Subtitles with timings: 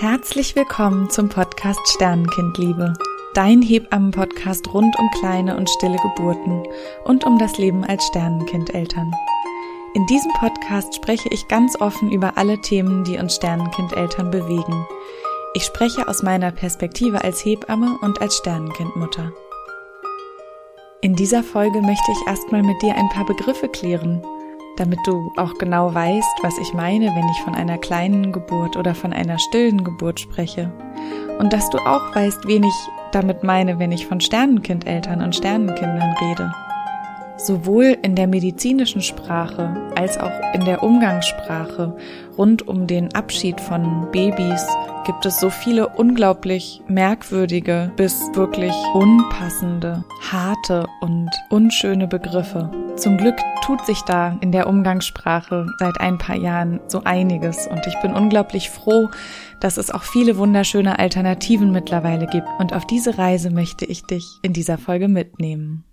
[0.00, 2.94] Herzlich willkommen zum Podcast Sternenkindliebe,
[3.34, 6.62] dein Hebammen-Podcast rund um kleine und stille Geburten
[7.04, 9.12] und um das Leben als Sternenkindeltern.
[9.94, 14.86] In diesem Podcast spreche ich ganz offen über alle Themen, die uns Sternenkindeltern bewegen.
[15.54, 19.32] Ich spreche aus meiner Perspektive als Hebamme und als Sternenkindmutter.
[21.00, 24.22] In dieser Folge möchte ich erstmal mit dir ein paar Begriffe klären,
[24.78, 28.94] damit du auch genau weißt, was ich meine, wenn ich von einer kleinen Geburt oder
[28.94, 30.72] von einer stillen Geburt spreche.
[31.38, 36.14] Und dass du auch weißt, wen ich damit meine, wenn ich von Sternenkindeltern und Sternenkindern
[36.20, 36.52] rede.
[37.36, 41.96] Sowohl in der medizinischen Sprache als auch in der Umgangssprache
[42.36, 44.66] rund um den Abschied von Babys
[45.08, 52.70] gibt es so viele unglaublich merkwürdige bis wirklich unpassende, harte und unschöne Begriffe.
[52.96, 57.86] Zum Glück tut sich da in der Umgangssprache seit ein paar Jahren so einiges und
[57.86, 59.08] ich bin unglaublich froh,
[59.62, 64.26] dass es auch viele wunderschöne Alternativen mittlerweile gibt und auf diese Reise möchte ich dich
[64.42, 65.84] in dieser Folge mitnehmen.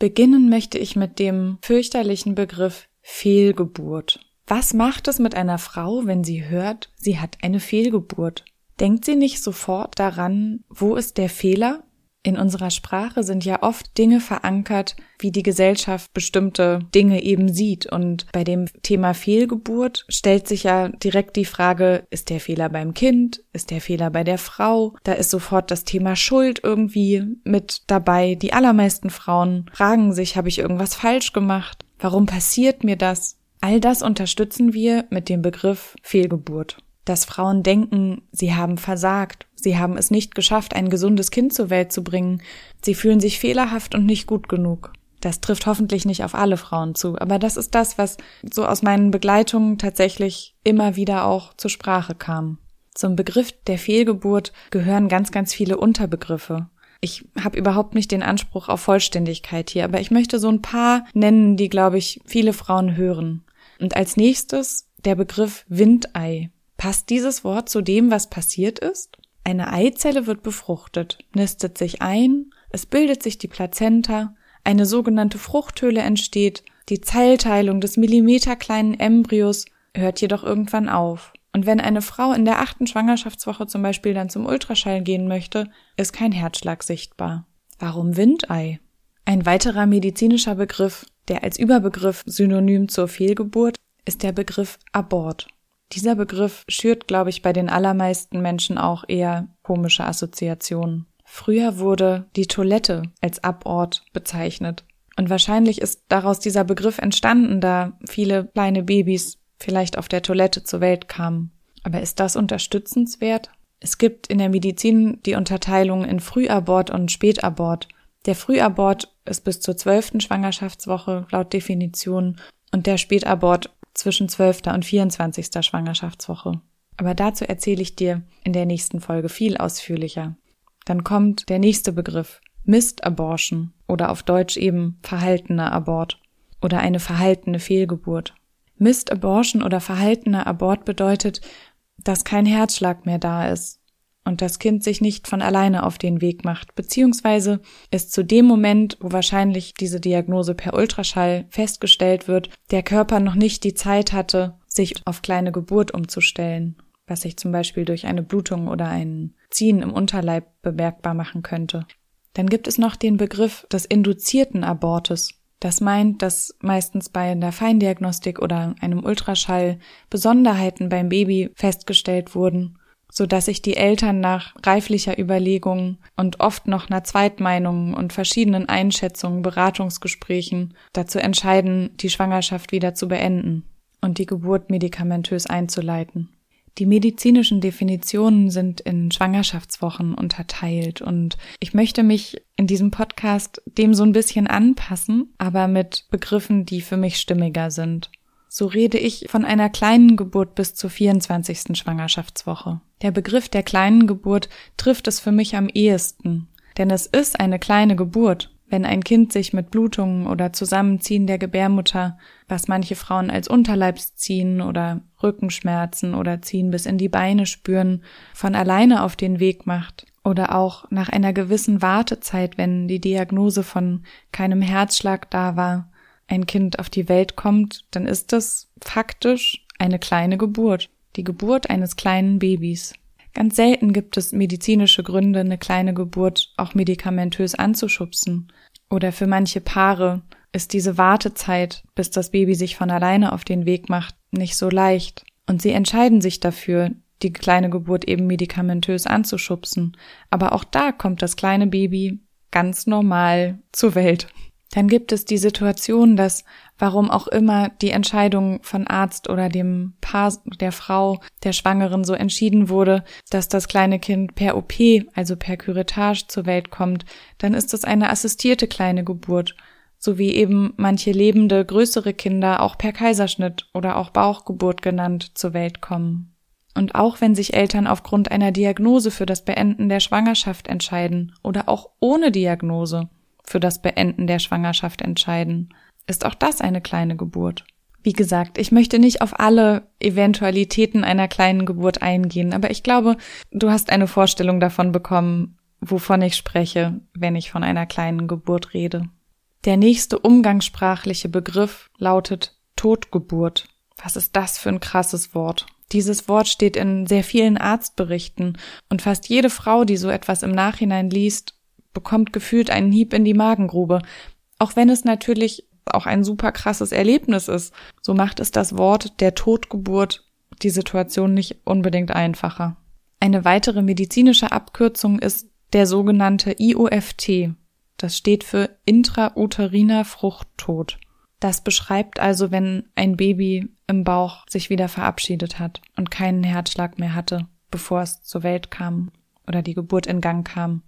[0.00, 4.18] Beginnen möchte ich mit dem fürchterlichen Begriff Fehlgeburt.
[4.46, 8.44] Was macht es mit einer Frau, wenn sie hört, sie hat eine Fehlgeburt?
[8.78, 11.84] Denkt sie nicht sofort daran, wo ist der Fehler?
[12.26, 17.84] In unserer Sprache sind ja oft Dinge verankert, wie die Gesellschaft bestimmte Dinge eben sieht.
[17.84, 22.94] Und bei dem Thema Fehlgeburt stellt sich ja direkt die Frage, ist der Fehler beim
[22.94, 23.44] Kind?
[23.52, 24.94] Ist der Fehler bei der Frau?
[25.04, 28.36] Da ist sofort das Thema Schuld irgendwie mit dabei.
[28.36, 31.84] Die allermeisten Frauen fragen sich, habe ich irgendwas falsch gemacht?
[31.98, 33.38] Warum passiert mir das?
[33.64, 36.76] All das unterstützen wir mit dem Begriff Fehlgeburt
[37.06, 41.70] dass Frauen denken, sie haben versagt, sie haben es nicht geschafft, ein gesundes Kind zur
[41.70, 42.42] Welt zu bringen,
[42.82, 44.92] sie fühlen sich fehlerhaft und nicht gut genug.
[45.20, 48.82] Das trifft hoffentlich nicht auf alle Frauen zu, aber das ist das, was so aus
[48.82, 52.58] meinen Begleitungen tatsächlich immer wieder auch zur Sprache kam.
[52.94, 56.68] Zum Begriff der Fehlgeburt gehören ganz, ganz viele Unterbegriffe.
[57.00, 61.04] Ich habe überhaupt nicht den Anspruch auf Vollständigkeit hier, aber ich möchte so ein paar
[61.12, 63.44] nennen, die, glaube ich, viele Frauen hören.
[63.80, 66.50] Und als nächstes der Begriff Windei.
[66.76, 69.18] Passt dieses Wort zu dem, was passiert ist?
[69.44, 76.00] Eine Eizelle wird befruchtet, nistet sich ein, es bildet sich die Plazenta, eine sogenannte Fruchthöhle
[76.00, 81.32] entsteht, die Zellteilung des millimeterkleinen Embryos hört jedoch irgendwann auf.
[81.52, 85.70] Und wenn eine Frau in der achten Schwangerschaftswoche zum Beispiel dann zum Ultraschall gehen möchte,
[85.96, 87.46] ist kein Herzschlag sichtbar.
[87.78, 88.80] Warum Windei?
[89.24, 95.48] Ein weiterer medizinischer Begriff, der als Überbegriff synonym zur Fehlgeburt, ist der Begriff Abort.
[95.92, 101.06] Dieser Begriff schürt, glaube ich, bei den allermeisten Menschen auch eher komische Assoziationen.
[101.24, 104.84] Früher wurde die Toilette als Abort bezeichnet.
[105.16, 110.64] Und wahrscheinlich ist daraus dieser Begriff entstanden, da viele kleine Babys vielleicht auf der Toilette
[110.64, 111.50] zur Welt kamen.
[111.82, 113.50] Aber ist das unterstützenswert?
[113.80, 117.88] Es gibt in der Medizin die Unterteilung in Frühabort und Spätabort.
[118.26, 122.40] Der Frühabort ist bis zur zwölften Schwangerschaftswoche laut Definition
[122.72, 124.62] und der Spätabort zwischen 12.
[124.72, 125.50] und 24.
[125.64, 126.60] Schwangerschaftswoche.
[126.96, 130.36] Aber dazu erzähle ich dir in der nächsten Folge viel ausführlicher.
[130.84, 136.20] Dann kommt der nächste Begriff, Mist Abortion oder auf Deutsch eben verhaltener Abort
[136.62, 138.34] oder eine verhaltene Fehlgeburt.
[138.76, 141.40] Mist Abortion oder verhaltener Abort bedeutet,
[141.98, 143.80] dass kein Herzschlag mehr da ist,
[144.24, 148.46] und das Kind sich nicht von alleine auf den Weg macht, beziehungsweise ist zu dem
[148.46, 154.12] Moment, wo wahrscheinlich diese Diagnose per Ultraschall festgestellt wird, der Körper noch nicht die Zeit
[154.12, 156.76] hatte, sich auf kleine Geburt umzustellen,
[157.06, 161.86] was sich zum Beispiel durch eine Blutung oder ein Ziehen im Unterleib bemerkbar machen könnte.
[162.32, 165.30] Dann gibt es noch den Begriff des induzierten Abortes.
[165.60, 169.78] Das meint, dass meistens bei einer Feindiagnostik oder einem Ultraschall
[170.10, 172.78] Besonderheiten beim Baby festgestellt wurden
[173.14, 178.68] so dass sich die Eltern nach reiflicher Überlegung und oft noch einer Zweitmeinung und verschiedenen
[178.68, 183.62] Einschätzungen, Beratungsgesprächen dazu entscheiden, die Schwangerschaft wieder zu beenden
[184.00, 186.28] und die Geburt medikamentös einzuleiten.
[186.78, 193.94] Die medizinischen Definitionen sind in Schwangerschaftswochen unterteilt und ich möchte mich in diesem Podcast dem
[193.94, 198.10] so ein bisschen anpassen, aber mit Begriffen, die für mich stimmiger sind.
[198.56, 201.76] So rede ich von einer kleinen Geburt bis zur 24.
[201.76, 202.80] Schwangerschaftswoche.
[203.02, 206.46] Der Begriff der kleinen Geburt trifft es für mich am ehesten,
[206.78, 211.38] denn es ist eine kleine Geburt, wenn ein Kind sich mit Blutungen oder Zusammenziehen der
[211.38, 212.16] Gebärmutter,
[212.46, 218.04] was manche Frauen als Unterleibsziehen oder Rückenschmerzen oder Ziehen bis in die Beine spüren,
[218.34, 223.64] von alleine auf den Weg macht oder auch nach einer gewissen Wartezeit, wenn die Diagnose
[223.64, 225.90] von keinem Herzschlag da war,
[226.26, 230.90] ein Kind auf die Welt kommt, dann ist das faktisch eine kleine Geburt.
[231.16, 232.92] die Geburt eines kleinen Babys.
[233.34, 238.52] Ganz selten gibt es medizinische Gründe, eine kleine Geburt auch medikamentös anzuschubsen.
[238.90, 240.22] Oder für manche Paare
[240.52, 244.68] ist diese Wartezeit, bis das Baby sich von alleine auf den Weg macht, nicht so
[244.68, 245.24] leicht.
[245.48, 246.90] Und sie entscheiden sich dafür,
[247.22, 249.96] die kleine Geburt eben medikamentös anzuschubsen.
[250.30, 254.28] Aber auch da kommt das kleine Baby ganz normal zur Welt.
[254.74, 256.44] Dann gibt es die Situation, dass
[256.78, 262.12] warum auch immer die Entscheidung von Arzt oder dem Paar der Frau der Schwangeren so
[262.12, 264.72] entschieden wurde, dass das kleine Kind per OP,
[265.14, 267.04] also per Curettage zur Welt kommt,
[267.38, 269.54] dann ist es eine assistierte kleine Geburt,
[269.96, 275.54] so wie eben manche lebende größere Kinder auch per Kaiserschnitt oder auch Bauchgeburt genannt zur
[275.54, 276.34] Welt kommen.
[276.76, 281.68] Und auch wenn sich Eltern aufgrund einer Diagnose für das Beenden der Schwangerschaft entscheiden oder
[281.68, 283.08] auch ohne Diagnose
[283.44, 285.74] für das Beenden der Schwangerschaft entscheiden,
[286.06, 287.64] ist auch das eine kleine Geburt.
[288.02, 293.16] Wie gesagt, ich möchte nicht auf alle Eventualitäten einer kleinen Geburt eingehen, aber ich glaube,
[293.50, 298.74] du hast eine Vorstellung davon bekommen, wovon ich spreche, wenn ich von einer kleinen Geburt
[298.74, 299.08] rede.
[299.64, 303.68] Der nächste umgangssprachliche Begriff lautet Totgeburt.
[304.02, 305.64] Was ist das für ein krasses Wort?
[305.92, 308.58] Dieses Wort steht in sehr vielen Arztberichten
[308.90, 311.54] und fast jede Frau, die so etwas im Nachhinein liest,
[311.94, 314.02] bekommt gefühlt einen Hieb in die Magengrube.
[314.58, 319.20] Auch wenn es natürlich auch ein super krasses Erlebnis ist, so macht es das Wort
[319.20, 320.24] der Totgeburt
[320.62, 322.76] die Situation nicht unbedingt einfacher.
[323.20, 327.50] Eine weitere medizinische Abkürzung ist der sogenannte IOFT.
[327.96, 330.98] Das steht für intrauteriner Fruchttod.
[331.40, 336.98] Das beschreibt also, wenn ein Baby im Bauch sich wieder verabschiedet hat und keinen Herzschlag
[336.98, 339.10] mehr hatte, bevor es zur Welt kam
[339.46, 340.82] oder die Geburt in Gang kam.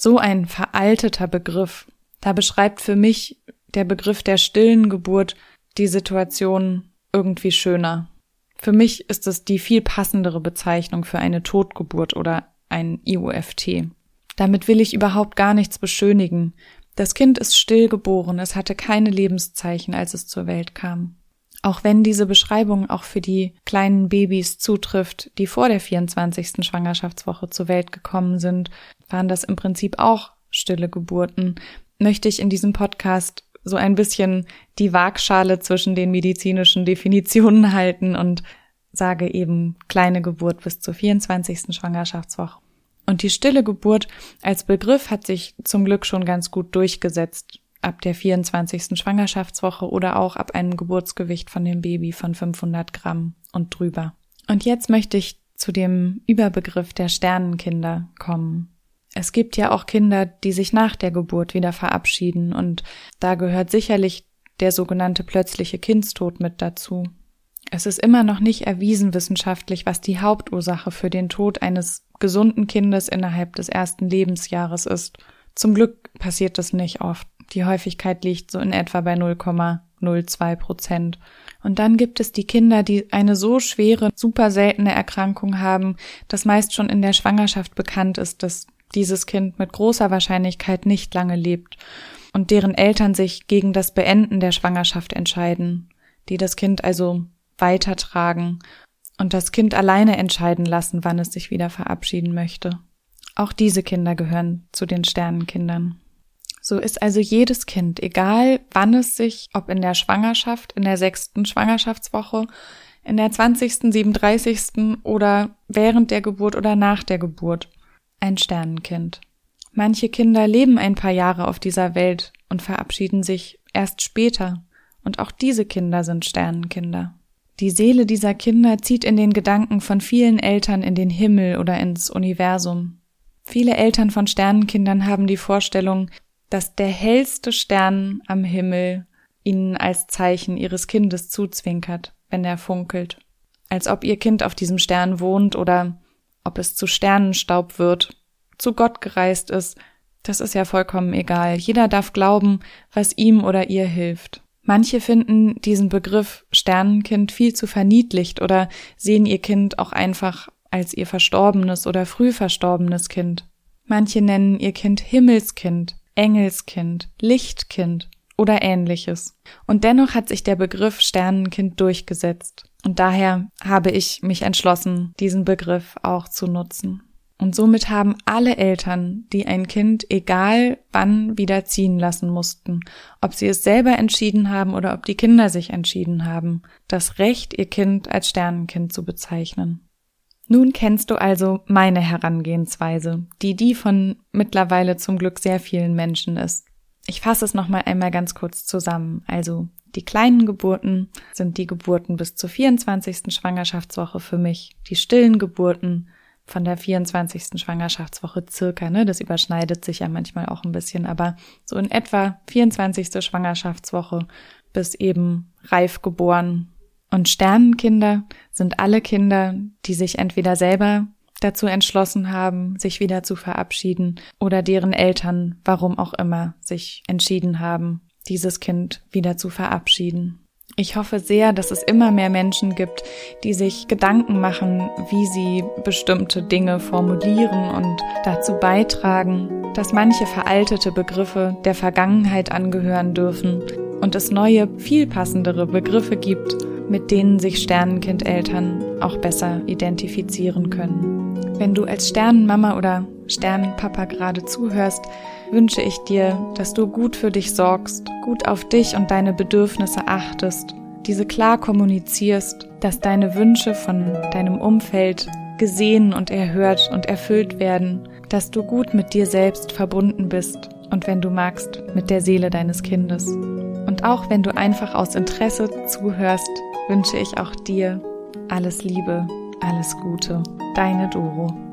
[0.00, 1.86] So ein veralteter Begriff.
[2.20, 3.38] Da beschreibt für mich
[3.74, 5.36] der Begriff der stillen Geburt
[5.78, 8.08] die Situation irgendwie schöner.
[8.56, 13.88] Für mich ist es die viel passendere Bezeichnung für eine Totgeburt oder ein IUFT.
[14.36, 16.54] Damit will ich überhaupt gar nichts beschönigen.
[16.96, 21.16] Das Kind ist still geboren, es hatte keine Lebenszeichen, als es zur Welt kam.
[21.62, 26.64] Auch wenn diese Beschreibung auch für die kleinen Babys zutrifft, die vor der 24.
[26.64, 28.70] Schwangerschaftswoche zur Welt gekommen sind,
[29.08, 31.56] waren das im Prinzip auch stille Geburten,
[31.98, 34.46] möchte ich in diesem Podcast so ein bisschen
[34.78, 38.42] die Waagschale zwischen den medizinischen Definitionen halten und
[38.92, 41.76] sage eben kleine Geburt bis zur 24.
[41.76, 42.58] Schwangerschaftswoche.
[43.06, 44.08] Und die stille Geburt
[44.40, 48.98] als Begriff hat sich zum Glück schon ganz gut durchgesetzt ab der 24.
[48.98, 54.14] Schwangerschaftswoche oder auch ab einem Geburtsgewicht von dem Baby von 500 Gramm und drüber.
[54.48, 58.76] Und jetzt möchte ich zu dem Überbegriff der Sternenkinder kommen.
[59.14, 62.82] Es gibt ja auch Kinder, die sich nach der Geburt wieder verabschieden und
[63.18, 64.26] da gehört sicherlich
[64.60, 67.04] der sogenannte plötzliche Kindstod mit dazu.
[67.70, 72.66] Es ist immer noch nicht erwiesen wissenschaftlich, was die Hauptursache für den Tod eines gesunden
[72.66, 75.18] Kindes innerhalb des ersten Lebensjahres ist.
[75.54, 77.26] Zum Glück passiert das nicht oft.
[77.52, 81.18] Die Häufigkeit liegt so in etwa bei 0,02 Prozent.
[81.62, 85.96] Und dann gibt es die Kinder, die eine so schwere, super seltene Erkrankung haben,
[86.28, 91.14] dass meist schon in der Schwangerschaft bekannt ist, dass dieses Kind mit großer Wahrscheinlichkeit nicht
[91.14, 91.76] lange lebt
[92.32, 95.88] und deren Eltern sich gegen das Beenden der Schwangerschaft entscheiden,
[96.28, 97.24] die das Kind also
[97.58, 98.60] weitertragen
[99.18, 102.78] und das Kind alleine entscheiden lassen, wann es sich wieder verabschieden möchte.
[103.36, 106.00] Auch diese Kinder gehören zu den Sternenkindern.
[106.60, 110.96] So ist also jedes Kind, egal wann es sich, ob in der Schwangerschaft, in der
[110.96, 112.46] sechsten Schwangerschaftswoche,
[113.02, 117.70] in der zwanzigsten, siebenunddreißigsten oder während der Geburt oder nach der Geburt,
[118.20, 119.20] ein Sternenkind.
[119.72, 124.62] Manche Kinder leben ein paar Jahre auf dieser Welt und verabschieden sich erst später,
[125.02, 127.14] und auch diese Kinder sind Sternenkinder.
[127.58, 131.78] Die Seele dieser Kinder zieht in den Gedanken von vielen Eltern in den Himmel oder
[131.80, 132.98] ins Universum.
[133.44, 136.10] Viele Eltern von Sternenkindern haben die Vorstellung,
[136.50, 139.06] dass der hellste Stern am Himmel
[139.42, 143.18] ihnen als Zeichen ihres Kindes zuzwinkert, wenn er funkelt,
[143.68, 145.98] als ob ihr Kind auf diesem Stern wohnt oder
[146.44, 148.16] ob es zu Sternenstaub wird,
[148.58, 149.78] zu Gott gereist ist,
[150.22, 151.56] das ist ja vollkommen egal.
[151.56, 152.60] Jeder darf glauben,
[152.92, 154.42] was ihm oder ihr hilft.
[154.62, 160.92] Manche finden diesen Begriff Sternenkind viel zu verniedlicht oder sehen ihr Kind auch einfach als
[160.92, 163.48] ihr verstorbenes oder früh verstorbenes Kind.
[163.86, 169.38] Manche nennen ihr Kind Himmelskind, Engelskind, Lichtkind oder ähnliches.
[169.66, 172.64] Und dennoch hat sich der Begriff Sternenkind durchgesetzt.
[172.84, 177.00] Und daher habe ich mich entschlossen, diesen Begriff auch zu nutzen.
[177.38, 182.80] Und somit haben alle Eltern, die ein Kind egal wann wieder ziehen lassen mussten,
[183.22, 187.58] ob sie es selber entschieden haben oder ob die Kinder sich entschieden haben, das Recht,
[187.58, 189.88] ihr Kind als Sternenkind zu bezeichnen.
[190.52, 196.36] Nun kennst du also meine Herangehensweise, die die von mittlerweile zum Glück sehr vielen Menschen
[196.36, 196.66] ist.
[197.06, 199.22] Ich fasse es nochmal einmal ganz kurz zusammen.
[199.28, 203.32] Also die kleinen Geburten sind die Geburten bis zur 24.
[203.32, 206.08] Schwangerschaftswoche für mich, die stillen Geburten
[206.46, 207.60] von der 24.
[207.60, 209.06] Schwangerschaftswoche circa, ne?
[209.06, 213.24] Das überschneidet sich ja manchmal auch ein bisschen, aber so in etwa 24.
[213.24, 214.26] Schwangerschaftswoche
[214.72, 216.69] bis eben reif geboren.
[217.10, 221.08] Und Sternenkinder sind alle Kinder, die sich entweder selber
[221.40, 227.60] dazu entschlossen haben, sich wieder zu verabschieden oder deren Eltern, warum auch immer, sich entschieden
[227.60, 230.46] haben, dieses Kind wieder zu verabschieden.
[230.76, 233.02] Ich hoffe sehr, dass es immer mehr Menschen gibt,
[233.42, 240.92] die sich Gedanken machen, wie sie bestimmte Dinge formulieren und dazu beitragen, dass manche veraltete
[240.92, 243.62] Begriffe der Vergangenheit angehören dürfen
[244.00, 246.56] und es neue, viel passendere Begriffe gibt,
[246.90, 251.38] mit denen sich Sternenkindeltern auch besser identifizieren können.
[251.56, 255.04] Wenn du als Sternenmama oder Sternenpapa gerade zuhörst,
[255.52, 260.06] wünsche ich dir, dass du gut für dich sorgst, gut auf dich und deine Bedürfnisse
[260.06, 260.74] achtest,
[261.06, 265.28] diese klar kommunizierst, dass deine Wünsche von deinem Umfeld
[265.58, 271.06] gesehen und erhört und erfüllt werden, dass du gut mit dir selbst verbunden bist und
[271.06, 273.26] wenn du magst, mit der Seele deines Kindes.
[273.26, 276.50] Und auch wenn du einfach aus Interesse zuhörst,
[276.88, 278.00] wünsche ich auch dir
[278.48, 279.26] alles Liebe,
[279.60, 280.42] alles Gute.
[280.74, 281.69] Deine Doro.